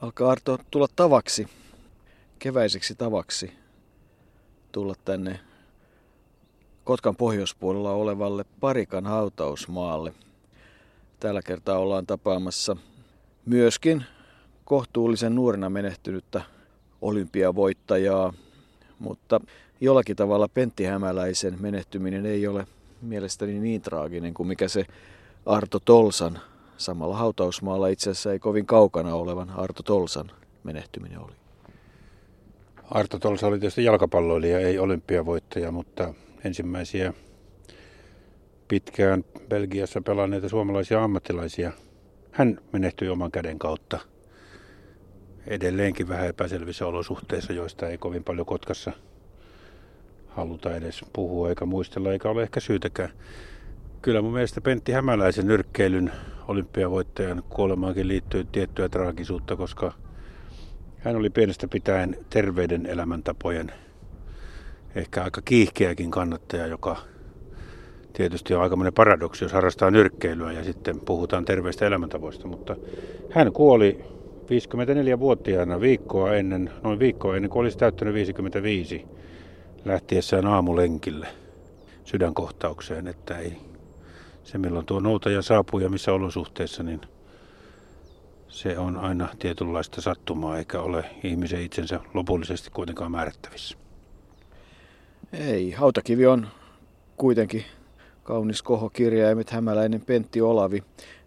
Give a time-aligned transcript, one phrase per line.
[0.00, 1.48] alkaa Arto tulla tavaksi,
[2.38, 3.52] keväiseksi tavaksi
[4.72, 5.40] tulla tänne
[6.84, 10.12] Kotkan pohjoispuolella olevalle Parikan hautausmaalle.
[11.20, 12.76] Tällä kertaa ollaan tapaamassa
[13.46, 14.04] myöskin
[14.64, 16.42] kohtuullisen nuorena menehtynyttä
[17.02, 18.32] olympiavoittajaa,
[18.98, 19.40] mutta
[19.80, 22.66] jollakin tavalla Pentti Hämäläisen menehtyminen ei ole
[23.02, 24.86] mielestäni niin traaginen kuin mikä se
[25.46, 26.40] Arto Tolsan
[26.80, 30.30] samalla hautausmaalla itse asiassa ei kovin kaukana olevan Arto Tolsan
[30.64, 31.32] menehtyminen oli.
[32.90, 36.14] Arto Tolsa oli tietysti jalkapalloilija, ei olympiavoittaja, mutta
[36.44, 37.12] ensimmäisiä
[38.68, 41.72] pitkään Belgiassa pelanneita suomalaisia ammattilaisia.
[42.32, 43.98] Hän menehtyi oman käden kautta
[45.46, 48.92] edelleenkin vähän epäselvissä olosuhteissa, joista ei kovin paljon Kotkassa
[50.28, 53.10] haluta edes puhua eikä muistella, eikä ole ehkä syytäkään.
[54.02, 56.12] Kyllä mun mielestä Pentti Hämäläisen nyrkkeilyn
[56.50, 59.92] olympiavoittajan kuolemaankin liittyy tiettyä traagisuutta, koska
[60.98, 63.72] hän oli pienestä pitäen terveyden elämäntapojen
[64.94, 66.96] ehkä aika kiihkeäkin kannattaja, joka
[68.12, 72.76] tietysti on aikamoinen paradoksi, jos harrastaa nyrkkeilyä ja sitten puhutaan terveistä elämäntavoista, mutta
[73.30, 74.04] hän kuoli
[74.44, 79.06] 54-vuotiaana viikkoa ennen, noin viikkoa ennen kuin olisi täyttänyt 55
[79.84, 81.26] lähtiessään aamulenkille
[82.04, 83.69] sydänkohtaukseen, että ei
[84.44, 87.00] se milloin tuo noutaja saapuu ja missä olosuhteissa, niin
[88.48, 93.78] se on aina tietynlaista sattumaa eikä ole ihmisen itsensä lopullisesti kuitenkaan määrättävissä.
[95.32, 96.48] Ei, Hautakivi on
[97.16, 97.64] kuitenkin
[98.22, 100.82] kaunis kohokirjaimet Hämäläinen Pentti Olavi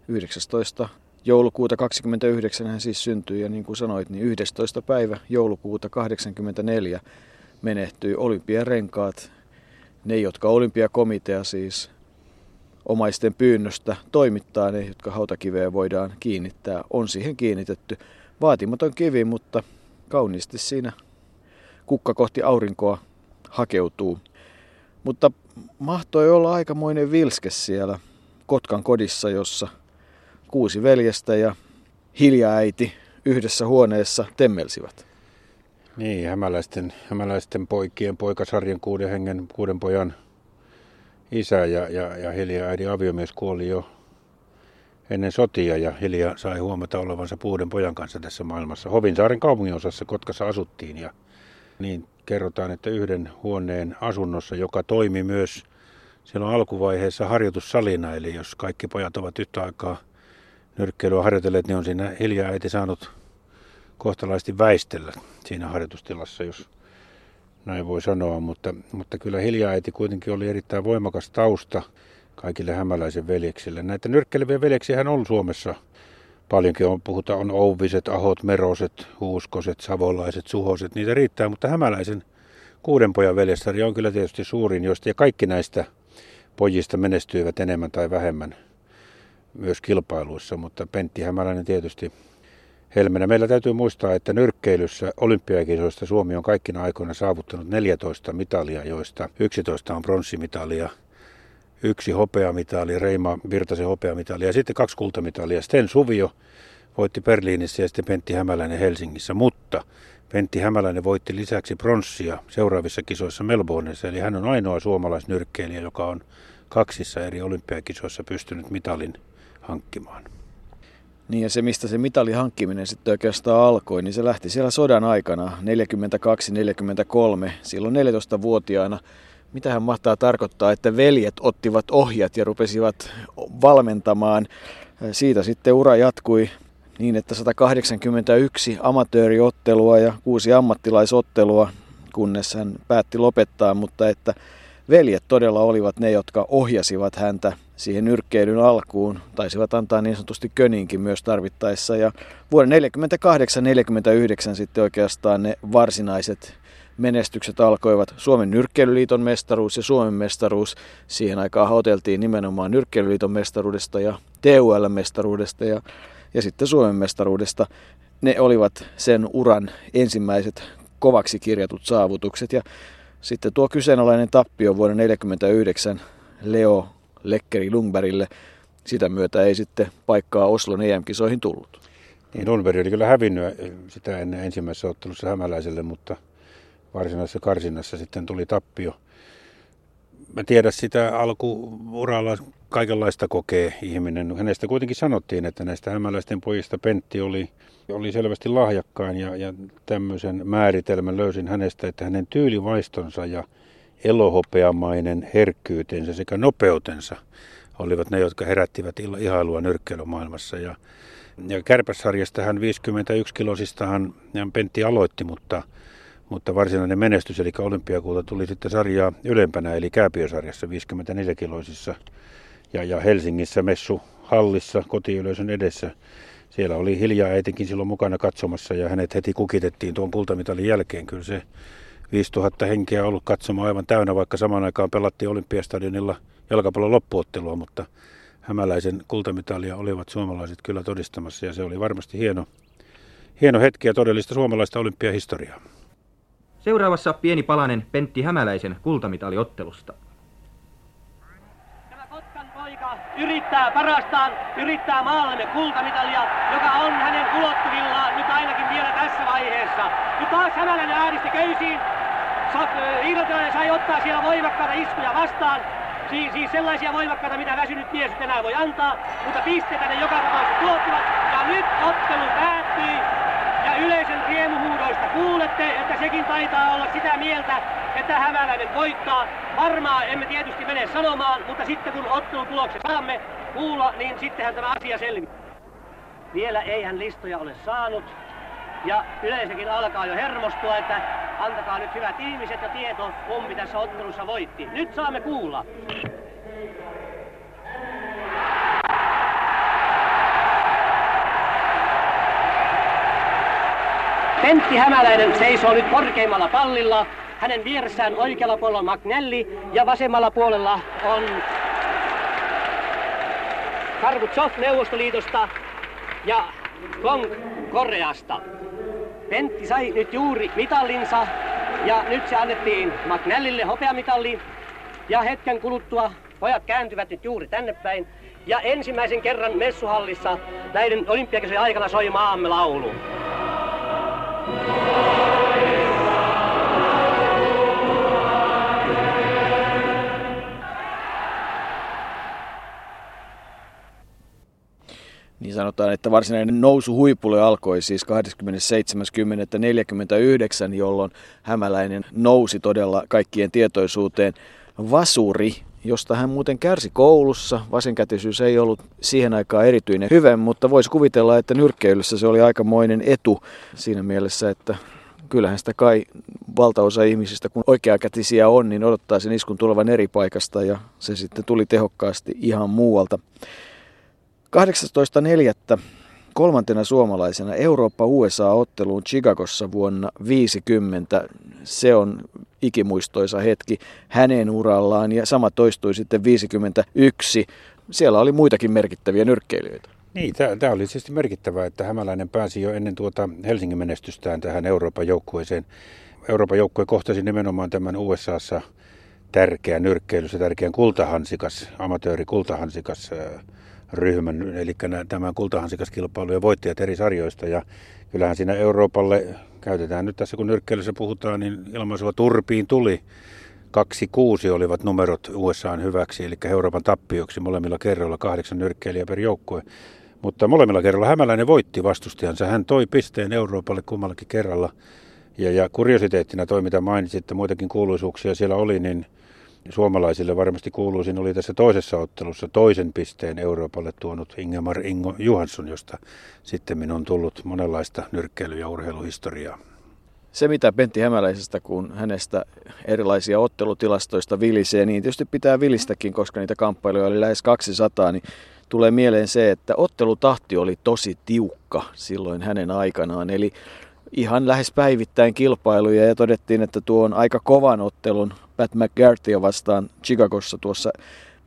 [0.08, 0.88] 19
[1.24, 4.82] joulukuuta 29 hän siis syntyi ja niin kuin sanoit, niin 11.
[4.82, 7.00] päivä joulukuuta 84
[7.62, 9.32] menehtyi olympiarenkaat.
[10.04, 11.90] Ne, jotka olympiakomitea siis
[12.86, 17.98] omaisten pyynnöstä toimittaa, ne, jotka hautakiveen voidaan kiinnittää, on siihen kiinnitetty.
[18.40, 19.62] Vaatimaton kivi, mutta
[20.08, 20.92] kauniisti siinä
[21.86, 22.98] kukka kohti aurinkoa
[23.48, 24.18] hakeutuu.
[25.04, 25.30] Mutta
[25.78, 27.98] mahtoi olla aikamoinen vilske siellä
[28.46, 29.68] Kotkan kodissa, jossa–
[30.54, 31.56] kuusi veljestä ja
[32.20, 32.92] hiljaäiti
[33.24, 35.06] yhdessä huoneessa temmelsivät.
[35.96, 40.14] Niin, hämäläisten, hämäläisten poikien poikasarjan kuuden hengen, kuuden pojan
[41.34, 43.90] isä ja, ja, ja Hilja äidin aviomies kuoli jo
[45.10, 48.90] ennen sotia ja Hilja sai huomata olevansa puuden pojan kanssa tässä maailmassa.
[48.90, 51.10] Hovinsaaren kaupunginosassa Kotkassa asuttiin ja
[51.78, 55.64] niin kerrotaan, että yhden huoneen asunnossa, joka toimi myös
[56.24, 59.96] silloin alkuvaiheessa harjoitussalina, eli jos kaikki pojat ovat yhtä aikaa
[60.78, 63.10] nyrkkeilyä harjoitelleet, niin on siinä hiljaa äiti saanut
[63.98, 65.12] kohtalaisesti väistellä
[65.44, 66.68] siinä harjoitustilassa, jos
[67.64, 71.82] näin voi sanoa, mutta, mutta kyllä hiljaa äiti kuitenkin oli erittäin voimakas tausta
[72.34, 73.82] kaikille hämäläisen veljeksille.
[73.82, 75.74] Näitä nyrkkeileviä veljeksiä hän on Suomessa
[76.48, 76.86] paljonkin.
[76.86, 82.24] On, puhutaan on Ouviset, Ahot, Meroset, Huuskoset, Savolaiset, Suhoset, niitä riittää, mutta hämäläisen
[82.82, 85.84] kuuden pojan veljestari on kyllä tietysti suurin, joista ja kaikki näistä
[86.56, 88.54] pojista menestyivät enemmän tai vähemmän
[89.54, 92.12] myös kilpailuissa, mutta Pentti Hämäläinen tietysti
[92.96, 93.26] helmenä.
[93.26, 99.96] Meillä täytyy muistaa, että nyrkkeilyssä olympiakisoista Suomi on kaikkina aikoina saavuttanut 14 mitalia, joista 11
[99.96, 100.88] on pronssimitalia,
[101.82, 105.62] yksi hopeamitali, Reima Virtasen hopeamitali ja sitten kaksi kultamitalia.
[105.62, 106.32] Sten Suvio
[106.98, 109.84] voitti Berliinissä ja sitten Pentti Hämäläinen Helsingissä, mutta
[110.32, 116.20] Pentti Hämäläinen voitti lisäksi pronssia seuraavissa kisoissa Melbourneissa, eli hän on ainoa suomalaisnyrkkeilijä, joka on
[116.68, 119.14] kaksissa eri olympiakisoissa pystynyt mitalin
[119.60, 120.24] hankkimaan.
[121.34, 125.04] Niin ja se, mistä se mitalin hankkiminen sitten oikeastaan alkoi, niin se lähti siellä sodan
[125.04, 125.58] aikana,
[127.46, 128.98] 42-43, silloin 14-vuotiaana.
[129.52, 134.46] Mitähän mahtaa tarkoittaa, että veljet ottivat ohjat ja rupesivat valmentamaan.
[135.12, 136.50] Siitä sitten ura jatkui
[136.98, 141.70] niin, että 181 amatööriottelua ja kuusi ammattilaisottelua,
[142.12, 144.34] kunnes hän päätti lopettaa, mutta että
[144.88, 149.20] veljet todella olivat ne, jotka ohjasivat häntä siihen nyrkkeilyn alkuun.
[149.34, 151.96] Taisivat antaa niin sanotusti köninkin myös tarvittaessa.
[151.96, 152.12] Ja
[152.52, 152.82] vuoden
[154.52, 156.54] 48-49 sitten oikeastaan ne varsinaiset
[156.98, 158.14] menestykset alkoivat.
[158.16, 160.74] Suomen nyrkkeilyliiton mestaruus ja Suomen mestaruus.
[161.06, 165.82] Siihen aikaan hoteltiin nimenomaan nyrkkeilyliiton mestaruudesta ja TUL-mestaruudesta ja,
[166.34, 167.66] ja sitten Suomen mestaruudesta.
[168.20, 170.62] Ne olivat sen uran ensimmäiset
[170.98, 172.52] kovaksi kirjatut saavutukset.
[172.52, 172.62] Ja
[173.20, 176.00] sitten tuo kyseenalainen tappio vuoden 1949
[176.42, 176.88] Leo
[177.24, 178.28] Lekkeri Lundbergille.
[178.84, 181.80] Sitä myötä ei sitten paikkaa Oslon EM-kisoihin tullut.
[182.34, 183.54] Niin Lundberg oli kyllä hävinnyt
[183.88, 186.16] sitä ennen ensimmäisessä ottelussa hämäläiselle, mutta
[186.94, 188.96] varsinaisessa karsinnassa sitten tuli tappio.
[190.36, 192.36] Mä tiedän sitä alkuuralla
[192.68, 194.36] kaikenlaista kokee ihminen.
[194.36, 197.50] Hänestä kuitenkin sanottiin, että näistä hämäläisten pojista Pentti oli,
[197.88, 199.54] oli selvästi lahjakkaan ja, ja
[199.86, 203.44] tämmöisen määritelmän löysin hänestä, että hänen tyylivaistonsa ja
[204.04, 207.16] elohopeamainen herkkyytensä sekä nopeutensa
[207.78, 210.56] olivat ne, jotka herättivät ihailua nyrkkeilymaailmassa.
[210.56, 210.76] Ja,
[211.48, 214.14] ja kärpässarjasta hän 51-kilosistahan
[214.52, 215.62] Pentti aloitti, mutta,
[216.28, 221.94] mutta varsinainen menestys, eli olympiakulta, tuli sitten sarjaa ylempänä, eli kääpiösarjassa 54-kiloisissa.
[222.72, 225.90] Ja, ja Helsingissä messu hallissa kotiyleisön edessä.
[226.50, 231.06] Siellä oli hiljaa äitikin silloin mukana katsomassa ja hänet heti kukitettiin tuon kultamitalin jälkeen.
[231.06, 231.42] Kyllä se
[232.12, 236.16] 5000 henkeä ollut katsomaan aivan täynnä, vaikka samaan aikaan pelattiin Olympiastadionilla
[236.50, 237.84] jalkapallon loppuottelua, mutta
[238.40, 242.46] hämäläisen kultamitalia olivat suomalaiset kyllä todistamassa ja se oli varmasti hieno,
[243.40, 245.60] hieno hetki ja todellista suomalaista olympiahistoriaa.
[246.60, 249.94] Seuraavassa pieni palanen Pentti Hämäläisen kultamitaliottelusta.
[251.90, 256.22] Tämä Kotkan poika yrittää parastaan, yrittää maalamme kultamitalia,
[256.52, 259.82] joka on hänen ulottuvillaan nyt ainakin vielä tässä vaiheessa.
[260.20, 261.80] Nyt taas Hämäläinen ääristi köysiin.
[263.02, 265.60] Irlantilainen sai ottaa siellä voimakkaita iskuja vastaan.
[266.10, 270.60] Siis, siis sellaisia voimakkaita, mitä väsynyt mies enää voi antaa, mutta pisteitä ne joka tapauksessa
[270.60, 271.02] tuottivat.
[271.32, 272.96] Ja nyt ottelu päättyy.
[273.66, 277.52] Ja yleisön riemuhuudoista kuulette, että sekin taitaa olla sitä mieltä,
[277.96, 279.26] että hämäläinen voittaa.
[279.56, 283.20] Varmaan emme tietysti mene sanomaan, mutta sitten kun ottelutulokset saamme
[283.54, 285.32] kuulla, niin sittenhän tämä asia selviää.
[286.34, 288.04] Vielä ei hän listoja ole saanut.
[288.84, 291.00] Ja yleisökin alkaa jo hermostua, että
[291.40, 294.66] antakaa nyt hyvät ihmiset ja tieto, kumpi tässä ottelussa voitti.
[294.66, 295.64] Nyt saamme kuulla.
[304.42, 307.06] Pentti Hämäläinen seisoo nyt korkeimmalla pallilla.
[307.44, 311.22] Hänen vieressään oikealla puolella on Magnelli ja vasemmalla puolella on
[314.00, 315.48] Karvutsov Neuvostoliitosta
[316.24, 316.44] ja
[317.02, 317.24] Kong
[317.72, 318.40] Koreasta.
[319.28, 321.26] Pentti sai nyt juuri mitallinsa
[321.84, 324.38] ja nyt se annettiin McNallille hopeamitalli.
[325.08, 328.06] Ja hetken kuluttua pojat kääntyvät nyt juuri tänne päin.
[328.46, 330.38] Ja ensimmäisen kerran messuhallissa
[330.72, 332.90] näiden olympiakisojen aikana soi maamme laulu.
[345.54, 348.06] Niin sanotaan, että varsinainen nousu huipulle alkoi siis
[350.68, 351.10] 27.10.49, jolloin
[351.42, 354.34] hämäläinen nousi todella kaikkien tietoisuuteen.
[354.90, 355.54] Vasuri,
[355.84, 357.60] josta hän muuten kärsi koulussa.
[357.72, 363.02] Vasenkätisyys ei ollut siihen aikaan erityinen hyvä, mutta voisi kuvitella, että nyrkkeilyssä se oli aikamoinen
[363.06, 363.40] etu
[363.74, 364.76] siinä mielessä, että
[365.28, 366.04] kyllähän sitä kai
[366.56, 371.44] valtaosa ihmisistä, kun oikeakätisiä on, niin odottaa sen iskun tulevan eri paikasta ja se sitten
[371.44, 373.18] tuli tehokkaasti ihan muualta.
[374.54, 375.80] 18.4.
[376.34, 381.28] kolmantena suomalaisena Eurooppa-USA-otteluun Chicagossa vuonna 50.
[381.64, 382.20] Se on
[382.62, 383.78] ikimuistoisa hetki
[384.08, 387.46] hänen urallaan ja sama toistui sitten 51.
[387.90, 389.88] Siellä oli muitakin merkittäviä nyrkkeilijöitä.
[390.14, 395.06] Niin, tämä oli siis merkittävää, että Hämäläinen pääsi jo ennen tuota Helsingin menestystään tähän Euroopan
[395.06, 395.66] joukkueeseen.
[396.28, 398.60] Euroopan joukkue kohtasi nimenomaan tämän USAssa
[399.32, 403.10] tärkeän nyrkkeilyssä, tärkeän kultahansikas, amatööri kultahansikas
[403.92, 404.76] ryhmän, eli
[405.08, 407.46] tämän kultahansikaskilpailujen voittajat eri sarjoista.
[407.46, 407.62] Ja
[408.12, 409.26] kyllähän siinä Euroopalle,
[409.60, 413.00] käytetään nyt tässä kun nyrkkeilyssä puhutaan, niin ilmaisua turpiin tuli.
[413.70, 419.62] Kaksi kuusi olivat numerot USAan hyväksi, eli Euroopan tappioksi molemmilla kerroilla kahdeksan nyrkkeilijä per joukkue.
[420.22, 422.46] Mutta molemmilla kerralla Hämäläinen voitti vastustajansa.
[422.46, 424.72] Hän toi pisteen Euroopalle kummallakin kerralla.
[425.38, 429.06] Ja, ja kuriositeettina toi, mitä mainitsit, että muitakin kuuluisuuksia siellä oli, niin
[429.70, 435.98] suomalaisille varmasti kuuluisin oli tässä toisessa ottelussa toisen pisteen Euroopalle tuonut Ingemar Ingo Johansson, josta
[436.42, 439.58] sitten on tullut monenlaista nyrkkeily- ja urheiluhistoriaa.
[440.32, 442.44] Se, mitä Pentti Hämäläisestä, kun hänestä
[442.84, 448.22] erilaisia ottelutilastoista vilisee, niin tietysti pitää vilistäkin, koska niitä kamppailuja oli lähes 200, niin
[448.68, 453.30] tulee mieleen se, että ottelutahti oli tosi tiukka silloin hänen aikanaan.
[453.30, 453.52] Eli
[454.16, 459.90] ihan lähes päivittäin kilpailuja ja todettiin, että tuo on aika kovan ottelun Pat McGarthyä vastaan
[460.04, 460.90] Chicagossa tuossa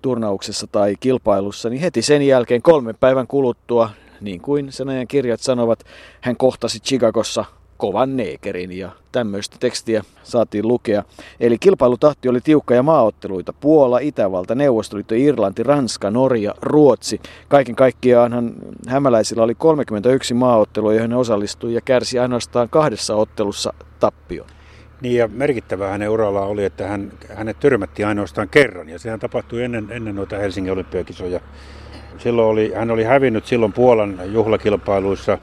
[0.02, 3.90] turnauksessa tai kilpailussa, niin heti sen jälkeen kolmen päivän kuluttua,
[4.22, 5.84] niin kuin sen ajan kirjat sanovat,
[6.22, 7.46] hän kohtasi Chicagossa
[7.78, 11.04] kovan neekerin ja tämmöistä tekstiä saatiin lukea.
[11.40, 13.54] Eli kilpailutahti oli tiukka ja maaotteluita.
[13.54, 17.22] Puola, Itävalta, Neuvostoliitto, Irlanti, Ranska, Norja, Ruotsi.
[17.48, 18.54] Kaiken kaikkiaan
[18.88, 24.48] hämäläisillä oli 31 maaottelua, joihin he osallistui ja kärsi ainoastaan kahdessa ottelussa tappion.
[25.02, 29.64] Niin ja merkittävää hänen urallaan oli, että hän, hänet tyrmättiin ainoastaan kerran ja sehän tapahtui
[29.64, 31.40] ennen, ennen noita Helsingin olympiakisoja.
[32.18, 35.38] Silloin oli, hän oli hävinnyt silloin Puolan juhlakilpailuissa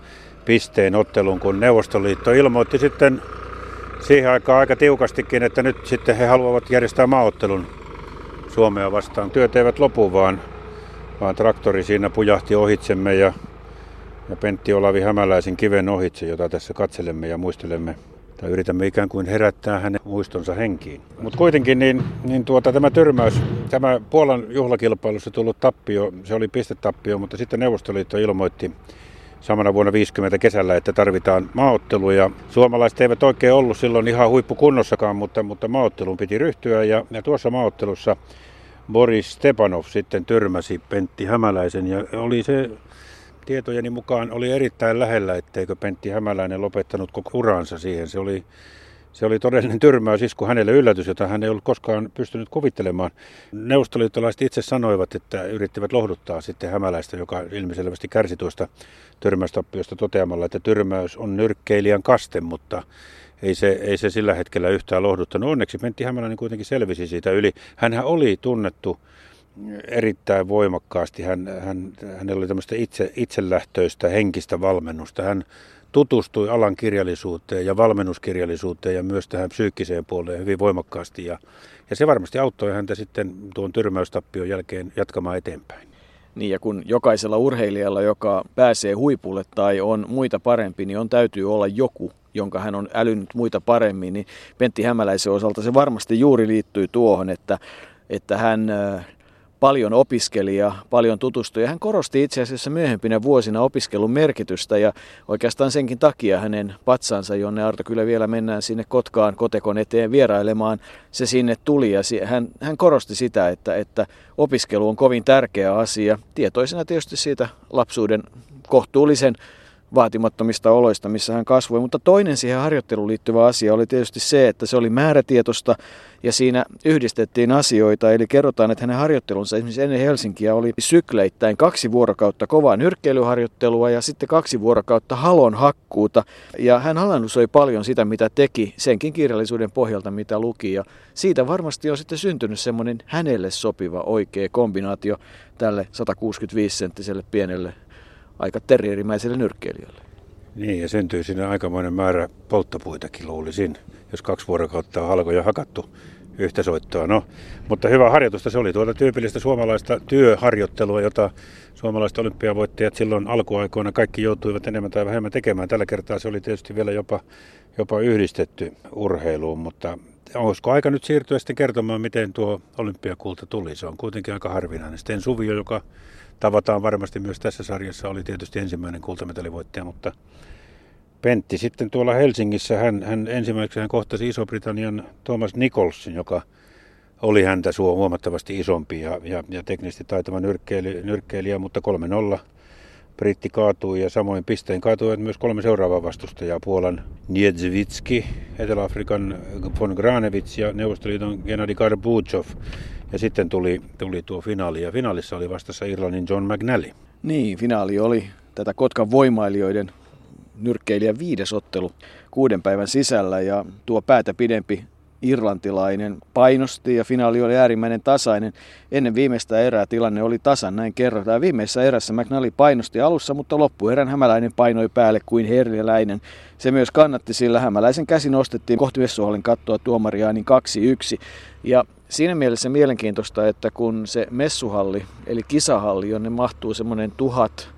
[0.45, 3.23] pisteen ottelun, kun Neuvostoliitto ilmoitti sitten
[4.01, 7.67] siihen aikaan aika tiukastikin, että nyt sitten he haluavat järjestää maaottelun
[8.49, 9.31] Suomea vastaan.
[9.31, 10.41] Työt eivät lopu, vaan,
[11.21, 13.33] vaan traktori siinä pujahti ohitsemme ja,
[14.29, 17.97] ja Pentti Olavi Hämäläisen kiven ohitse, jota tässä katselemme ja muistelemme
[18.37, 21.01] tai yritämme ikään kuin herättää hänen muistonsa henkiin.
[21.21, 27.19] Mutta kuitenkin niin, niin tuota, tämä tyrmäys, tämä Puolan juhlakilpailussa tullut tappio, se oli pistetappio,
[27.19, 28.73] mutta sitten Neuvostoliitto ilmoitti
[29.45, 32.31] samana vuonna 50 kesällä, että tarvitaan maaotteluja.
[32.51, 37.51] Suomalaiset eivät oikein ollut silloin ihan huippukunnossakaan, mutta, mutta maaotteluun piti ryhtyä ja, ja tuossa
[37.51, 38.17] maaottelussa
[38.93, 42.71] Boris Stepanov sitten tyrmäsi Pentti Hämäläisen ja oli se
[43.47, 48.09] tietojeni mukaan oli erittäin lähellä, etteikö Pentti Hämäläinen lopettanut koko uransa siihen.
[48.09, 48.45] Se oli,
[49.14, 53.11] se oli todellinen tyrmäysisku hänelle yllätys, jota hän ei ollut koskaan pystynyt kuvittelemaan.
[53.52, 58.68] Neuvostoliittolaiset itse sanoivat, että yrittivät lohduttaa sitten Hämäläistä, joka ilmiselvästi kärsi tuosta
[59.21, 62.83] tyrmäystappiosta toteamalla, että tyrmäys on nyrkkeilijän kaste, mutta
[63.42, 65.50] ei se, ei se sillä hetkellä yhtään lohduttanut.
[65.50, 67.52] Onneksi Pentti Hämäläinen kuitenkin selvisi siitä yli.
[67.76, 68.99] Hänhän oli tunnettu
[69.88, 71.23] erittäin voimakkaasti.
[71.23, 75.23] Hän, hän, hänellä oli tämmöistä itse, itselähtöistä henkistä valmennusta.
[75.23, 75.44] Hän
[75.95, 81.25] tutustui alan kirjallisuuteen ja valmennuskirjallisuuteen ja myös tähän psyykkiseen puoleen hyvin voimakkaasti.
[81.25, 81.39] Ja,
[81.91, 85.89] ja se varmasti auttoi häntä sitten tuon tyrmäystappion jälkeen jatkamaan eteenpäin.
[86.35, 91.55] Niin ja kun jokaisella urheilijalla, joka pääsee huipulle tai on muita parempi, niin on täytyy
[91.55, 94.27] olla joku, jonka hän on älynyt muita paremmin, niin
[94.59, 97.59] Pentti Hämäläisen osalta se varmasti juuri liittyy tuohon, että,
[98.11, 98.71] että hän
[99.61, 101.65] paljon opiskeli ja paljon tutustui.
[101.65, 104.93] Hän korosti itse asiassa myöhempinä vuosina opiskelun merkitystä ja
[105.29, 110.79] oikeastaan senkin takia hänen patsansa, jonne Arto kyllä vielä mennään sinne Kotkaan kotekon eteen vierailemaan,
[111.11, 114.07] se sinne tuli ja hän, hän korosti sitä, että, että
[114.39, 118.23] opiskelu on kovin tärkeä asia, tietoisena tietysti siitä lapsuuden
[118.69, 119.35] kohtuullisen
[119.95, 121.81] vaatimattomista oloista, missä hän kasvoi.
[121.81, 125.77] Mutta toinen siihen harjoitteluun liittyvä asia oli tietysti se, että se oli määrätietoista
[126.23, 128.13] ja siinä yhdistettiin asioita.
[128.13, 134.01] Eli kerrotaan, että hänen harjoittelunsa esimerkiksi ennen Helsinkiä oli sykleittäin kaksi vuorokautta kovaa nyrkkeilyharjoittelua ja
[134.01, 136.25] sitten kaksi vuorokautta halon hakkuuta.
[136.59, 140.73] Ja hän analysoi paljon sitä, mitä teki senkin kirjallisuuden pohjalta, mitä luki.
[140.73, 140.85] Ja
[141.15, 145.17] siitä varmasti on sitten syntynyt semmoinen hänelle sopiva oikea kombinaatio
[145.59, 147.75] tälle 165-senttiselle pienelle
[148.38, 150.00] aika terrierimäiselle nyrkkeilijälle.
[150.55, 153.76] Niin, ja syntyy sinne aikamoinen määrä polttopuitakin luulisin,
[154.12, 155.91] jos kaksi vuorokautta on halkoja hakattu
[156.38, 157.07] yhtä soittoa.
[157.07, 157.25] No,
[157.69, 158.50] mutta hyvä harjoitusta.
[158.50, 161.31] Se oli tuota tyypillistä suomalaista työharjoittelua, jota
[161.75, 165.69] suomalaiset olympiavoittajat silloin alkuaikoina kaikki joutuivat enemmän tai vähemmän tekemään.
[165.69, 167.21] Tällä kertaa se oli tietysti vielä jopa,
[167.79, 169.99] jopa yhdistetty urheiluun, mutta
[170.35, 173.76] olisiko aika nyt siirtyä sitten kertomaan, miten tuo olympiakulta tuli?
[173.76, 174.99] Se on kuitenkin aika harvinainen.
[174.99, 175.83] Sten Suvio, joka
[176.41, 180.12] tavataan varmasti myös tässä sarjassa, oli tietysti ensimmäinen kultametalivoittaja, mutta
[181.23, 186.43] Pentti sitten tuolla Helsingissä, hän, hän ensimmäiseksi hän kohtasi Iso-Britannian Thomas Nicholsin, joka
[187.23, 191.81] oli häntä huomattavasti isompi ja, ja, ja teknisesti taitava nyrkkeilijä, nyrkkeilijä mutta
[192.35, 192.38] 3-0
[193.17, 196.59] britti kaatui ja samoin pisteen kaatuivat myös kolme seuraavaa vastustajaa.
[196.64, 198.26] Puolan Niedzvitski,
[198.59, 199.38] Etelä-Afrikan
[199.81, 202.47] von Granevits ja Neuvostoliiton Gennady Garbuzov.
[203.14, 206.90] Ja sitten tuli, tuli tuo finaali ja finaalissa oli vastassa Irlannin John McNally.
[207.23, 209.90] Niin, finaali oli tätä Kotkan voimailijoiden
[210.61, 211.92] nyrkkeilijän viides ottelu
[212.30, 214.85] kuuden päivän sisällä ja tuo päätä pidempi
[215.23, 218.52] irlantilainen painosti ja finaali oli äärimmäinen tasainen.
[218.92, 221.40] Ennen viimeistä erää tilanne oli tasan, näin kerrotaan.
[221.40, 226.21] Viimeisessä erässä McNally painosti alussa, mutta loppuerän hämäläinen painoi päälle kuin herjeläinen.
[226.59, 230.47] Se myös kannatti, sillä hämäläisen käsi nostettiin kohti Vessuhallin kattoa tuomaria niin
[231.16, 231.21] 2-1.
[231.64, 237.68] Ja siinä mielessä mielenkiintoista, että kun se messuhalli, eli kisahalli, jonne mahtuu semmoinen tuhat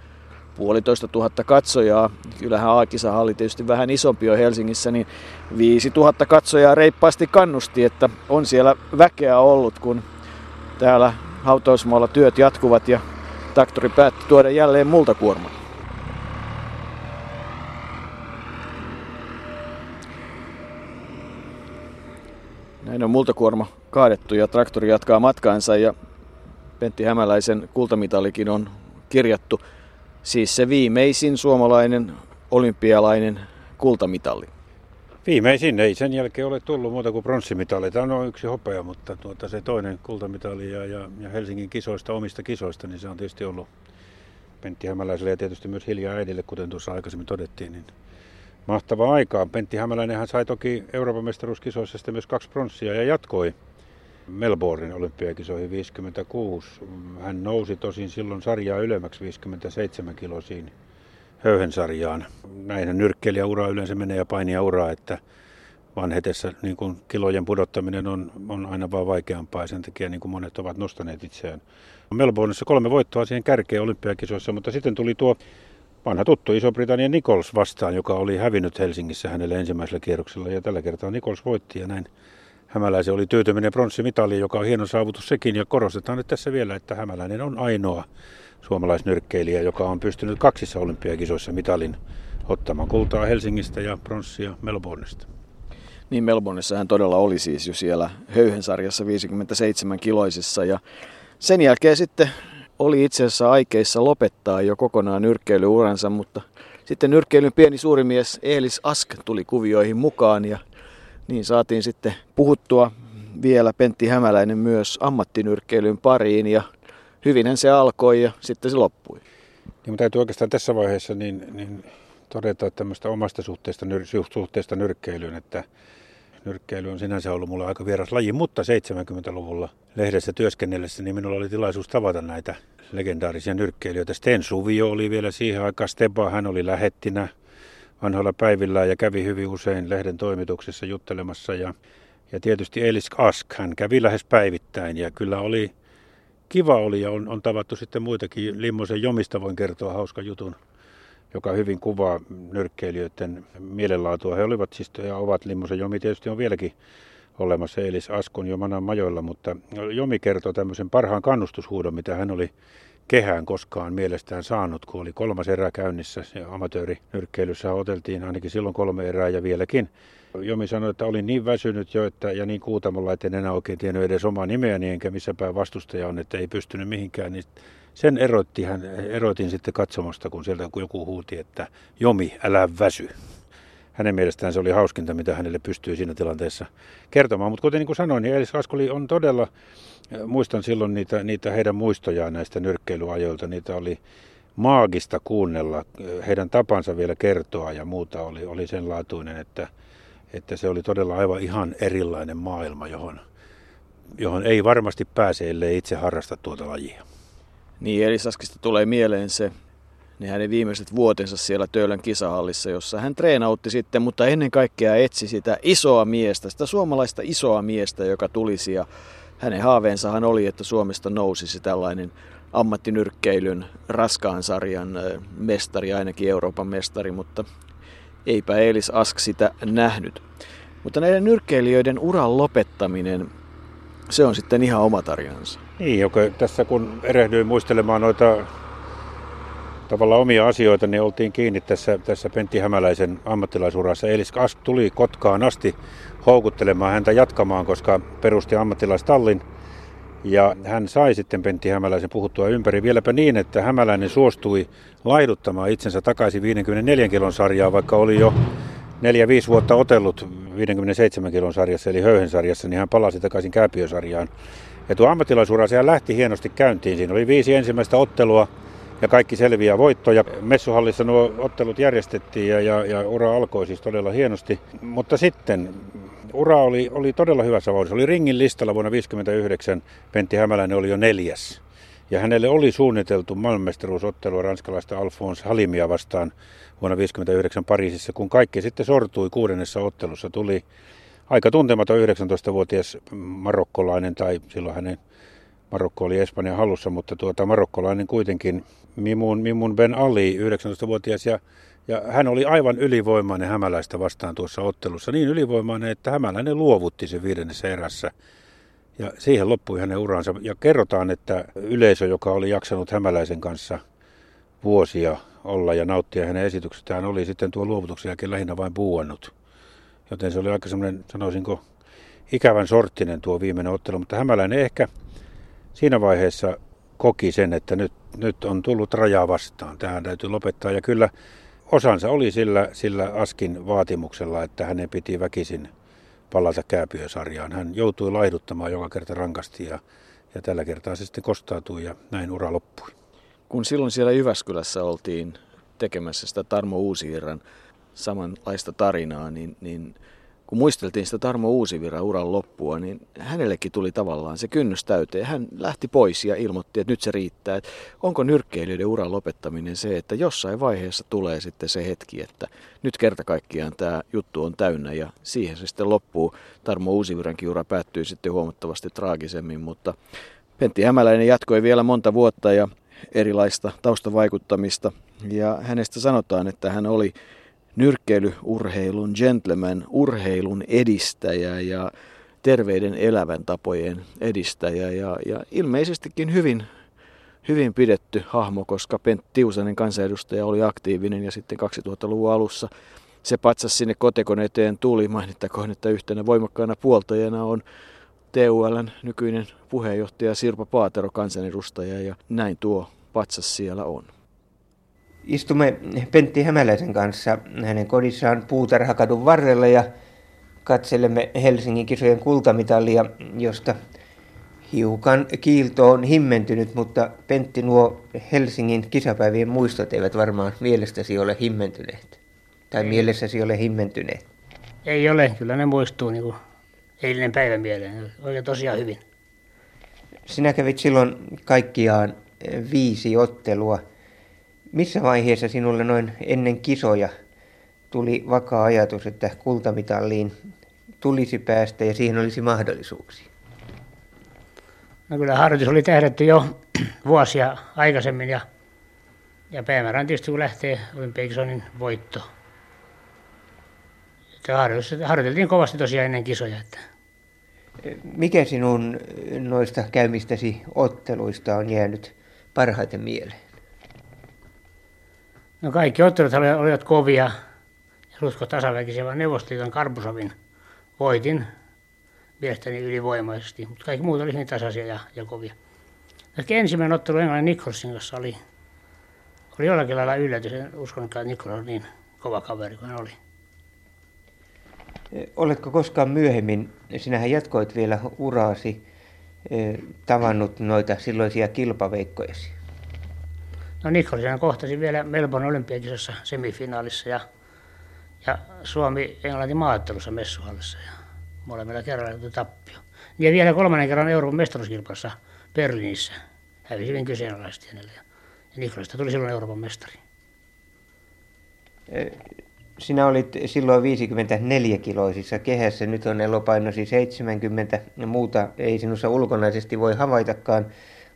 [0.56, 2.10] puolitoista tuhatta katsojaa.
[2.38, 5.06] Kyllähän A-kisahalli tietysti vähän isompi on Helsingissä, niin
[5.58, 10.02] viisi tuhatta katsojaa reippaasti kannusti, että on siellä väkeä ollut, kun
[10.78, 11.12] täällä
[11.42, 13.00] hautausmaalla työt jatkuvat ja
[13.54, 15.50] traktori päätti tuoda jälleen multakuorman.
[22.82, 23.66] Näin on multakuorma
[23.96, 25.94] kaadettu ja traktori jatkaa matkaansa ja
[26.78, 28.70] Pentti Hämäläisen kultamitalikin on
[29.08, 29.60] kirjattu
[30.22, 32.12] Siis se viimeisin suomalainen
[32.50, 33.40] olympialainen
[33.78, 34.46] kultamitali.
[35.26, 37.90] Viimeisin ei sen jälkeen ole tullut muuta kuin pronssimitali.
[37.90, 42.42] Tämä on yksi hopea, mutta tuota, se toinen kultamitali ja, ja, ja Helsingin kisoista, omista
[42.42, 43.68] kisoista, niin se on tietysti ollut
[44.60, 47.84] Pentti Hämäläiselle ja tietysti myös Hilja Äidille, kuten tuossa aikaisemmin todettiin, niin
[48.66, 49.46] mahtavaa aikaa.
[49.46, 53.54] Pentti Hämäläinen hän sai toki Euroopan mestaruuskisoissa sitten myös kaksi pronssia ja jatkoi
[54.28, 56.68] Melbournein olympiakisoihin 56.
[57.20, 60.72] Hän nousi tosin silloin sarjaa ylemmäksi 57 kilosiin
[61.38, 62.26] höyhensarjaan.
[62.64, 64.60] Näinhän nyrkkeilijäura yleensä menee ja painia
[64.92, 65.18] että
[65.96, 70.32] vanhetessa niin kuin kilojen pudottaminen on, on aina vaan vaikeampaa ja sen takia niin kuin
[70.32, 71.62] monet ovat nostaneet itseään.
[72.14, 75.36] Melbourneissa kolme voittoa siihen kärkeen olympiakisoissa, mutta sitten tuli tuo
[76.06, 81.10] vanha tuttu Iso-Britannian Nichols vastaan, joka oli hävinnyt Helsingissä hänelle ensimmäisellä kierroksella ja tällä kertaa
[81.10, 82.04] Nichols voitti ja näin
[82.66, 86.94] Hämäläisen oli tyytyminen pronssimitali, joka on hieno saavutus sekin ja korostetaan nyt tässä vielä, että
[86.94, 88.04] Hämäläinen on ainoa
[88.62, 91.96] suomalaisnyrkkeilijä, joka on pystynyt kaksissa olympiakisoissa mitalin
[92.48, 95.26] ottamaan kultaa Helsingistä ja pronssia Melbourneista.
[96.10, 100.78] Niin Melbourneissa hän todella oli siis jo siellä höyhensarjassa 57 kiloisissa ja
[101.38, 102.30] sen jälkeen sitten
[102.78, 106.40] oli itse asiassa aikeissa lopettaa jo kokonaan nyrkkeilyuransa, mutta
[106.84, 110.58] sitten nyrkkeilyn pieni suurimies Eelis Ask tuli kuvioihin mukaan ja
[111.28, 112.90] niin saatiin sitten puhuttua
[113.42, 116.62] vielä Pentti Hämäläinen myös ammattinyrkkeilyn pariin ja
[117.24, 119.20] hyvinhän se alkoi ja sitten se loppui.
[119.86, 121.84] Niin täytyy oikeastaan tässä vaiheessa niin, niin
[122.28, 125.64] todeta tämmöistä omasta suhteesta, nyr, suhteesta nyrkkeilyyn, että
[126.44, 131.48] nyrkkeily on sinänsä ollut mulle aika vieras laji, mutta 70-luvulla lehdessä työskennellessä niin minulla oli
[131.48, 132.54] tilaisuus tavata näitä
[132.92, 134.14] legendaarisia nyrkkeilijöitä.
[134.14, 137.28] Sten Suvio oli vielä siihen aikaan, Steba hän oli lähettinä
[138.02, 141.74] vanhoilla päivillä ja kävi hyvin usein lehden toimituksessa juttelemassa ja,
[142.32, 145.72] ja tietysti Elis Ask, hän kävi lähes päivittäin ja kyllä oli
[146.48, 148.62] kiva oli ja on, on tavattu sitten muitakin.
[148.62, 150.56] Limmosen Jomista voin kertoa hauska jutun,
[151.34, 152.20] joka hyvin kuvaa
[152.52, 154.36] nyrkkeilijöiden mielenlaatua.
[154.36, 156.72] He olivat siis ja ovat Limmosen Jomi tietysti on vieläkin
[157.38, 159.56] olemassa Elis Askun jo manan majoilla, mutta
[159.94, 162.50] Jomi kertoo tämmöisen parhaan kannustushuudon, mitä hän oli
[163.08, 166.24] kehään koskaan mielestään saanut, kun oli kolmas erä käynnissä.
[166.48, 169.88] Amatöörinyrkkeilyssä oteltiin ainakin silloin kolme erää ja vieläkin.
[170.40, 173.78] Jomi sanoi, että olin niin väsynyt jo että, ja niin kuutamolla, että en enää oikein
[173.78, 177.32] tiennyt edes omaa nimeäni enkä missä päin vastustaja on, että ei pystynyt mihinkään.
[177.32, 177.44] Niin
[177.94, 181.66] sen erotti hän, erotin sitten katsomasta, kun sieltä joku huuti, että
[182.00, 183.08] Jomi, älä väsy
[183.96, 186.66] hänen mielestään se oli hauskinta, mitä hänelle pystyi siinä tilanteessa
[187.10, 187.52] kertomaan.
[187.52, 189.48] Mutta kuten niin kuin sanoin, niin Elis Askoli on todella,
[190.26, 193.98] muistan silloin niitä, niitä heidän muistojaan näistä nyrkkeilyajoilta, niitä oli
[194.56, 195.84] maagista kuunnella,
[196.26, 199.68] heidän tapansa vielä kertoa ja muuta oli, oli sen laatuinen, että,
[200.32, 203.20] että se oli todella aivan ihan erilainen maailma, johon,
[204.18, 207.02] johon ei varmasti pääse, ellei itse harrasta tuota lajia.
[207.80, 209.52] Niin, Elisaskista tulee mieleen se
[210.18, 215.28] ne hänen viimeiset vuotensa siellä Töölön kisahallissa, jossa hän treenautti sitten, mutta ennen kaikkea etsi
[215.28, 218.86] sitä isoa miestä, sitä suomalaista isoa miestä, joka tulisi ja
[219.38, 222.12] hänen haaveensahan oli, että Suomesta nousisi tällainen
[222.52, 224.98] ammattinyrkkeilyn raskaan sarjan
[225.36, 227.44] mestari, ainakin Euroopan mestari, mutta
[228.26, 230.22] eipä Elis Ask sitä nähnyt.
[230.84, 233.28] Mutta näiden nyrkkeilijöiden uran lopettaminen,
[234.10, 235.60] se on sitten ihan oma tarinansa.
[235.78, 238.36] Niin, joka tässä kun erehdyin muistelemaan noita
[239.88, 244.08] tavallaan omia asioita, niin oltiin kiinni tässä, tässä Pentti Hämäläisen ammattilaisurassa.
[244.08, 245.74] Elis Ask tuli Kotkaan asti
[246.26, 249.40] houkuttelemaan häntä jatkamaan, koska perusti ammattilaistallin.
[250.24, 254.68] Ja hän sai sitten Pentti Hämäläisen puhuttua ympäri vieläpä niin, että Hämäläinen suostui
[255.04, 258.34] laiduttamaan itsensä takaisin 54 kilon sarjaa, vaikka oli jo
[259.02, 264.28] 4-5 vuotta otellut 57 kilon sarjassa, eli höyhen sarjassa, niin hän palasi takaisin kääpiösarjaan.
[264.88, 266.96] Ja tuo ammattilaisura lähti hienosti käyntiin.
[266.96, 268.48] Siinä oli viisi ensimmäistä ottelua,
[269.02, 270.24] ja kaikki selviä voittoja.
[270.40, 274.60] Messuhallissa nuo ottelut järjestettiin ja, ja, ja ura alkoi siis todella hienosti.
[274.80, 275.74] Mutta sitten
[276.32, 277.94] ura oli, oli todella hyvässä vauhdissa.
[277.94, 279.82] Oli ringin listalla vuonna 1959.
[280.12, 281.62] Pentti Hämäläinen oli jo neljäs.
[282.10, 286.32] Ja hänelle oli suunniteltu maailmanmestaruusottelua ranskalaista Alphonse Halimia vastaan
[286.80, 290.30] vuonna 1959 Pariisissa, kun kaikki sitten sortui kuudennessa ottelussa.
[290.30, 290.64] Tuli
[291.30, 294.98] aika tuntematon 19-vuotias marokkolainen, tai silloin hänen
[295.70, 298.64] Marokko oli Espanjan hallussa, mutta tuota, marokkolainen kuitenkin
[298.96, 301.38] Mimun, Mimun Ben Ali, 19-vuotias, ja,
[301.88, 305.12] ja hän oli aivan ylivoimainen hämäläistä vastaan tuossa ottelussa.
[305.12, 308.10] Niin ylivoimainen, että hämäläinen luovutti sen viidennessä erässä.
[308.98, 310.34] Ja siihen loppui hänen uransa.
[310.40, 313.78] Ja kerrotaan, että yleisö, joka oli jaksanut hämäläisen kanssa
[314.64, 319.34] vuosia olla ja nauttia hänen esityksestään, oli sitten tuo luovutuksen jälkeen lähinnä vain puuannut.
[320.10, 321.60] Joten se oli aika semmoinen, sanoisinko,
[322.32, 323.98] ikävän sorttinen tuo viimeinen ottelu.
[323.98, 324.88] Mutta hämäläinen ehkä
[325.76, 326.56] siinä vaiheessa
[326.96, 329.78] koki sen, että nyt, nyt on tullut raja vastaan.
[329.78, 330.72] Tähän täytyy lopettaa.
[330.72, 331.08] Ja kyllä
[331.72, 335.68] osansa oli sillä, sillä Askin vaatimuksella, että hänen piti väkisin
[336.32, 337.52] palata kääpiösarjaan.
[337.52, 339.78] Hän joutui laihduttamaan joka kerta rankasti ja,
[340.34, 342.90] ja tällä kertaa se sitten kostautui ja näin ura loppui.
[343.48, 345.34] Kun silloin siellä Jyväskylässä oltiin
[345.78, 347.42] tekemässä sitä Tarmo Uusiirran
[347.94, 349.94] samanlaista tarinaa, niin, niin
[350.46, 355.24] kun muisteltiin sitä Tarmo Uusivira uran loppua, niin hänellekin tuli tavallaan se kynnys täyteen.
[355.24, 357.56] Hän lähti pois ja ilmoitti, että nyt se riittää.
[357.56, 357.68] Että
[358.02, 362.48] onko nyrkkeilijöiden uran lopettaminen se, että jossain vaiheessa tulee sitten se hetki, että
[362.82, 366.34] nyt kerta kaikkiaan tämä juttu on täynnä ja siihen se sitten loppuu.
[366.64, 369.94] Tarmo Uusivirankin ura päättyy sitten huomattavasti traagisemmin, mutta
[370.58, 372.68] Pentti Hämäläinen jatkoi vielä monta vuotta ja
[373.14, 374.92] erilaista taustavaikuttamista.
[375.30, 377.14] Ja hänestä sanotaan, että hän oli
[377.76, 381.90] nyrkkeilyurheilun gentleman, urheilun edistäjä ja
[382.42, 386.62] terveiden elävän tapojen edistäjä ja, ja ilmeisestikin hyvin,
[387.48, 392.68] hyvin pidetty hahmo, koska Pentti Tiusanen kansanedustaja oli aktiivinen ja sitten 2000-luvun alussa
[393.22, 395.08] se patsas sinne kotekon eteen tuli.
[395.08, 397.62] Mainittakoon, että yhtenä voimakkaana puoltajana on
[398.32, 404.04] TULn nykyinen puheenjohtaja Sirpa Paatero kansanedustaja ja näin tuo patsas siellä on.
[405.26, 405.76] Istumme
[406.10, 409.84] Pentti Hämäläisen kanssa hänen kodissaan Puutarhakadun varrella ja
[410.64, 413.04] katselemme Helsingin kisojen kultamitalia,
[413.38, 413.74] josta
[414.72, 422.20] hiukan kiilto on himmentynyt, mutta Pentti, nuo Helsingin kisapäivien muistot eivät varmaan mielestäsi ole himmentyneet.
[422.70, 422.88] Tai Ei.
[422.88, 424.26] mielessäsi ole himmentyneet.
[424.86, 426.36] Ei ole, kyllä ne muistuu niin kuin
[427.02, 428.12] eilinen päivä mieleen.
[428.22, 428.98] Oikein tosiaan hyvin.
[430.26, 432.14] Sinä kävit silloin kaikkiaan
[432.70, 433.78] viisi ottelua–
[434.72, 437.08] missä vaiheessa sinulle noin ennen kisoja
[437.90, 440.32] tuli vakaa ajatus, että kultamitalliin
[441.00, 443.26] tulisi päästä ja siihen olisi mahdollisuuksia?
[445.08, 446.60] No kyllä harjoitus oli tehdetty jo
[447.06, 448.40] vuosia aikaisemmin ja,
[449.50, 452.20] ja päämäärä on tietysti kun lähtee olympiakisoinnin voitto.
[454.36, 454.58] Että
[455.04, 456.56] harjoiteltiin kovasti tosiaan ennen kisoja.
[456.60, 456.78] Että.
[458.16, 459.00] Mikä sinun
[459.38, 462.16] noista käymistäsi otteluista on jäänyt
[462.54, 463.45] parhaiten mieleen?
[465.66, 467.30] No kaikki ottelut olivat kovia
[468.20, 470.32] rusko tasaväkisiä, vaan Neuvostoliiton Karbusovin
[471.00, 471.44] voitin
[472.40, 475.54] mielestäni ylivoimaisesti, mutta kaikki muut olivat niin tasaisia ja, ja kovia.
[476.38, 478.36] Ehkä ensimmäinen ottelu Englannin Nicholsin kanssa oli,
[479.58, 480.52] oli jollakin lailla yllätys.
[480.52, 481.86] En uskonutkaan, että Nichols oli niin
[482.18, 483.10] kova kaveri kuin hän oli.
[485.36, 488.86] Oletko koskaan myöhemmin, sinähän jatkoit vielä uraasi,
[489.50, 492.55] eh, tavannut noita silloisia kilpaveikkojasi?
[493.84, 497.20] No Nicholson kohtasi vielä Melbourne olympiakisassa semifinaalissa ja,
[498.26, 500.92] ja Suomi-Englanti maaottelussa messuhallissa ja
[501.46, 502.78] molemmilla kerralla tuli tappio.
[503.18, 505.10] Ja vielä kolmannen kerran Euroopan mestaruuskilpailussa
[505.54, 506.12] Berliinissä
[506.62, 507.92] hävisi hyvin kyseenalaisesti hänelle.
[507.96, 508.02] Ja,
[508.56, 509.94] Nicholsista tuli silloin Euroopan mestari.
[512.78, 519.94] Sinä olit silloin 54-kiloisissa kehässä, nyt on elopainosi 70 ja muuta ei sinussa ulkonaisesti voi
[519.94, 520.66] havaitakaan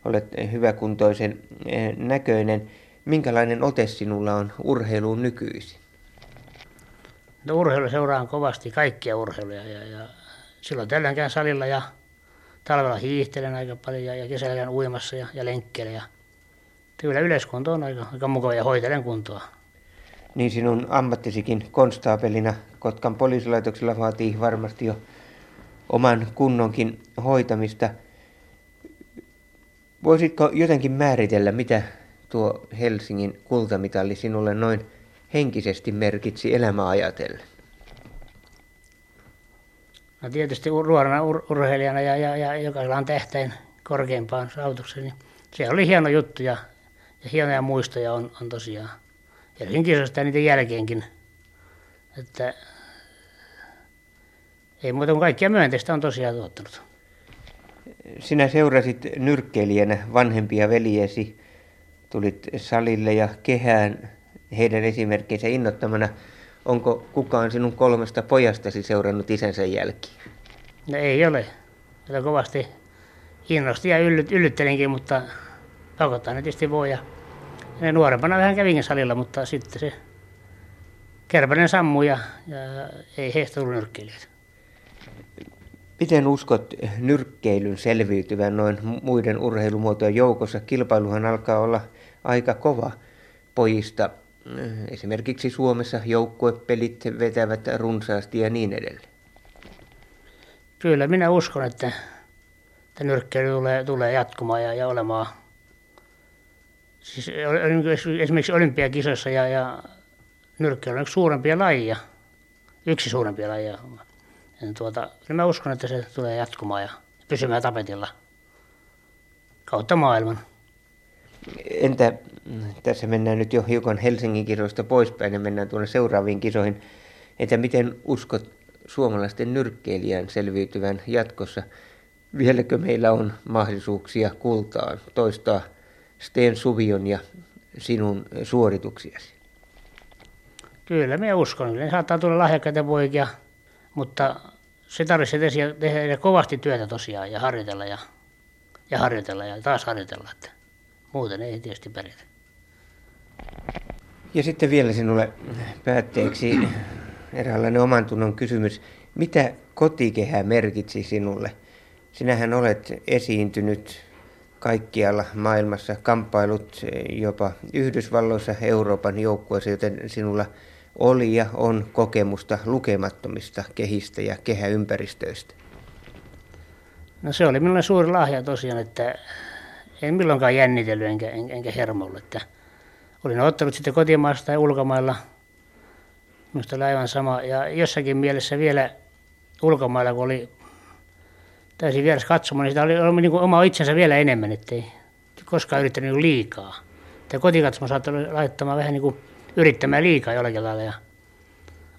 [0.05, 2.71] olet hyväkuntoisen eh, näköinen.
[3.05, 5.79] Minkälainen ote sinulla on urheiluun nykyisin?
[7.45, 10.07] No urheilu seuraan kovasti kaikkia urheiluja ja, ja
[10.61, 11.81] silloin tällään käyn salilla ja
[12.63, 15.93] talvella hiihtelen aika paljon ja, ja kesällä käyn uimassa ja, ja lenkkeilen.
[15.93, 16.01] Ja
[16.97, 19.41] kyllä yleiskunto on aika, aika mukava ja hoitelen kuntoa.
[20.35, 24.97] Niin sinun ammattisikin konstaapelina Kotkan poliisilaitoksella vaatii varmasti jo
[25.89, 27.89] oman kunnonkin hoitamista–
[30.03, 31.81] Voisitko jotenkin määritellä, mitä
[32.29, 34.85] tuo Helsingin kultamitalli sinulle noin
[35.33, 37.41] henkisesti merkitsi elämää ajatellen?
[40.21, 45.13] No tietysti nuorena ur- urheilijana ja, ja, ja jokaisella on tähtäin korkeimpaan saavutukseen, niin
[45.51, 46.57] se oli hieno juttu ja,
[47.23, 48.89] ja hienoja muistoja on, on tosiaan
[49.59, 51.03] Helsingin kisoista ja niiden jälkeenkin.
[52.17, 52.53] Että
[54.83, 56.90] ei muuta kuin kaikkia myönteistä on tosiaan tuottanut
[58.19, 61.39] sinä seurasit nyrkkeilijänä vanhempia veljesi,
[62.09, 64.09] tulit salille ja kehään
[64.57, 66.09] heidän esimerkkinsä innottamana.
[66.65, 70.21] Onko kukaan sinun kolmesta pojastasi seurannut isänsä jälkiä?
[70.87, 71.45] No ei ole.
[72.05, 72.67] Tätä kovasti
[73.49, 75.21] innosti ja yllyt, yllyttelinkin, mutta
[75.97, 76.89] pakottaa ne tietysti voi.
[76.89, 76.97] Ja
[77.81, 79.93] ne nuorempana vähän kävinkin salilla, mutta sitten se
[81.27, 82.57] kärpänen sammui ja, ja
[83.17, 84.30] ei heistä tullut.
[86.01, 90.59] Miten uskot nyrkkeilyn selviytyvän noin muiden urheilumuotojen joukossa?
[90.59, 91.81] Kilpailuhan alkaa olla
[92.23, 92.91] aika kova
[93.55, 94.09] pojista.
[94.91, 99.09] Esimerkiksi Suomessa joukkuepelit vetävät runsaasti ja niin edelleen.
[100.79, 101.91] Kyllä minä uskon, että,
[102.87, 105.25] että nyrkkeily tulee, tulee jatkumaan ja, ja olemaan.
[106.99, 107.31] Siis
[108.21, 109.83] esimerkiksi olympiakisoissa ja, ja
[110.59, 111.95] nyrkkeily on yksi suurempia lajeja,
[112.85, 113.77] yksi suurempia lajeja
[114.61, 116.89] niin tuota, niin mä uskon, että se tulee jatkumaan ja
[117.27, 118.07] pysymään tapetilla
[119.65, 120.39] kautta maailman.
[121.69, 122.13] Entä
[122.83, 126.81] tässä mennään nyt jo hiukan Helsingin kisoista poispäin ja mennään tuonne seuraaviin kisoihin,
[127.39, 128.51] että miten uskot
[128.85, 131.63] suomalaisten nyrkkeilijän selviytyvän jatkossa?
[132.37, 135.61] Vieläkö meillä on mahdollisuuksia kultaan toistaa
[136.19, 137.19] Sten Suvion ja
[137.77, 139.33] sinun suorituksiasi?
[140.85, 141.75] Kyllä, minä uskon.
[141.75, 143.27] Ne saattaa tulla lahjakkaita poikia,
[143.95, 144.35] mutta
[144.87, 145.39] se tarvitsee
[145.79, 147.97] tehdä kovasti työtä tosiaan ja harjoitella ja,
[148.89, 150.29] ja harjoitella ja taas harjoitella.
[150.31, 150.49] Että
[151.13, 152.23] muuten ei tietysti pärjätä.
[154.33, 155.33] Ja sitten vielä sinulle
[155.83, 156.59] päätteeksi
[157.33, 158.81] eräänlainen oman tunnon kysymys.
[159.15, 161.51] Mitä kotikehä merkitsi sinulle?
[162.11, 164.01] Sinähän olet esiintynyt
[164.59, 170.45] kaikkialla maailmassa, kamppailut jopa Yhdysvalloissa, Euroopan joukkueessa, joten sinulla
[170.99, 175.53] oli ja on kokemusta lukemattomista kehistä ja kehäympäristöistä.
[177.21, 179.15] No se oli minulle suuri lahja tosiaan, että
[180.01, 182.17] en milloinkaan jännitellyt enkä, enkä hermolla.
[182.17, 182.41] Että
[183.23, 185.15] olin ottanut sitten kotimaasta tai ulkomailla.
[186.53, 187.41] Minusta oli aivan sama.
[187.41, 188.89] Ja jossakin mielessä vielä
[189.61, 190.49] ulkomailla, kun oli
[191.77, 194.85] täysin vieras katsomaan, niin sitä oli, oli niin kuin oma itsensä vielä enemmän, ettei
[195.45, 196.75] koskaan yrittänyt niin liikaa.
[197.21, 199.17] Että kotikatsomo saattoi laittamaan vähän niin kuin
[199.55, 200.83] yrittämään liikaa jollakin lailla.
[200.83, 200.93] Ja,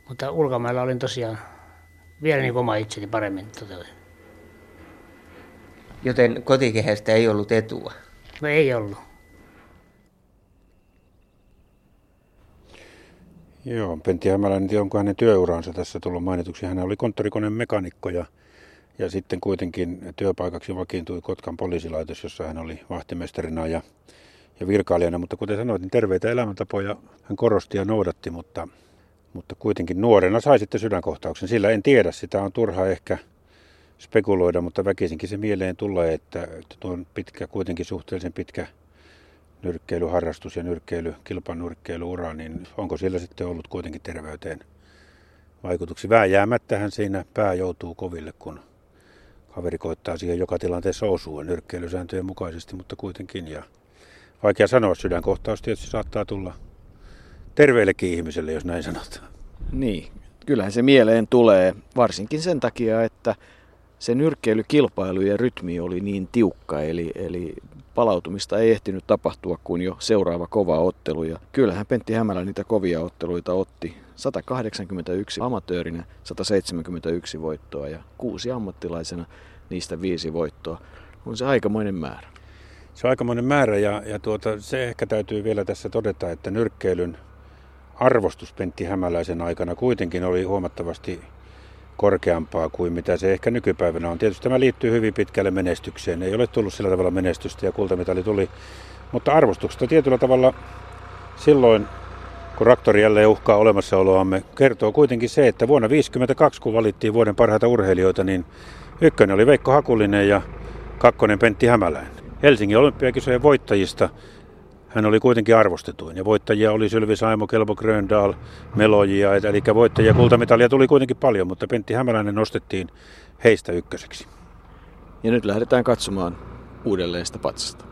[0.08, 1.38] mutta ulkomailla olin tosiaan
[2.22, 3.92] vielä niin kuin oma itseni paremmin toteutin.
[6.04, 7.92] Joten kotikehästä ei ollut etua?
[8.40, 8.98] No ei ollut.
[13.64, 16.66] Joo, Pentti Hämäläinen, onko hänen työuransa tässä tullut mainituksi.
[16.66, 18.24] Hän oli konttorikoneen mekanikko ja,
[18.98, 23.82] ja sitten kuitenkin työpaikaksi vakiintui Kotkan poliisilaitos, jossa hän oli vahtimestarina ja,
[24.60, 25.18] ja virkailijana.
[25.18, 28.68] Mutta kuten sanoit, niin terveitä elämäntapoja hän korosti ja noudatti, mutta,
[29.32, 31.48] mutta kuitenkin nuorena sai sitten sydänkohtauksen.
[31.48, 33.18] Sillä en tiedä, sitä on turha ehkä–
[34.02, 38.66] spekuloida, mutta väkisinkin se mieleen tulee, että, että tuo pitkä, kuitenkin suhteellisen pitkä
[39.62, 44.60] nyrkkeilyharrastus ja nyrkkeily, kilpanyrkkeilyura, niin onko sillä sitten ollut kuitenkin terveyteen
[45.62, 46.10] vaikutuksia?
[46.10, 48.60] Vääjäämättähän siinä pää joutuu koville, kun
[49.54, 53.48] kaveri koittaa siihen joka tilanteessa osua nyrkkeilysääntöjen mukaisesti, mutta kuitenkin.
[53.48, 53.62] Ja
[54.42, 56.54] vaikea sanoa, sydänkohtaus tietysti saattaa tulla
[57.54, 59.28] terveellekin ihmiselle, jos näin sanotaan.
[59.72, 60.08] Niin,
[60.46, 63.34] kyllähän se mieleen tulee, varsinkin sen takia, että
[63.98, 67.54] se nyrkkeilykilpailu ja rytmi oli niin tiukka, eli, eli
[67.94, 71.24] palautumista ei ehtinyt tapahtua kuin jo seuraava kova ottelu.
[71.24, 73.96] Ja kyllähän Pentti Hämälä niitä kovia otteluita otti.
[74.16, 79.24] 181 amatöörinä, 171 voittoa ja kuusi ammattilaisena,
[79.70, 80.80] niistä viisi voittoa.
[81.26, 82.31] On se aikamoinen määrä.
[82.94, 87.16] Se on aikamoinen määrä ja, ja tuota, se ehkä täytyy vielä tässä todeta, että nyrkkeilyn
[87.94, 91.20] arvostus Pentti Hämäläisen aikana kuitenkin oli huomattavasti
[91.96, 94.18] korkeampaa kuin mitä se ehkä nykypäivänä on.
[94.18, 96.22] Tietysti tämä liittyy hyvin pitkälle menestykseen.
[96.22, 98.50] Ei ole tullut sillä tavalla menestystä ja kultamitali tuli.
[99.12, 100.54] Mutta arvostuksesta tietyllä tavalla
[101.36, 101.86] silloin,
[102.56, 107.68] kun raktori jälleen uhkaa olemassaoloamme, kertoo kuitenkin se, että vuonna 1952, kun valittiin vuoden parhaita
[107.68, 108.44] urheilijoita, niin
[109.00, 110.42] ykkönen oli Veikko Hakulinen ja
[110.98, 112.21] kakkonen Pentti Hämäläinen.
[112.42, 114.08] Helsingin olympiakisojen voittajista
[114.94, 116.16] hän oli kuitenkin arvostetuin.
[116.16, 118.34] Ja voittajia oli Sylvi Saimo, Kelbo Gröndal,
[118.76, 122.88] Melojia, eli voittajia kultamitalia tuli kuitenkin paljon, mutta Pentti Hämäläinen nostettiin
[123.44, 124.26] heistä ykköseksi.
[125.22, 126.38] Ja nyt lähdetään katsomaan
[126.84, 127.91] uudelleen sitä patsasta.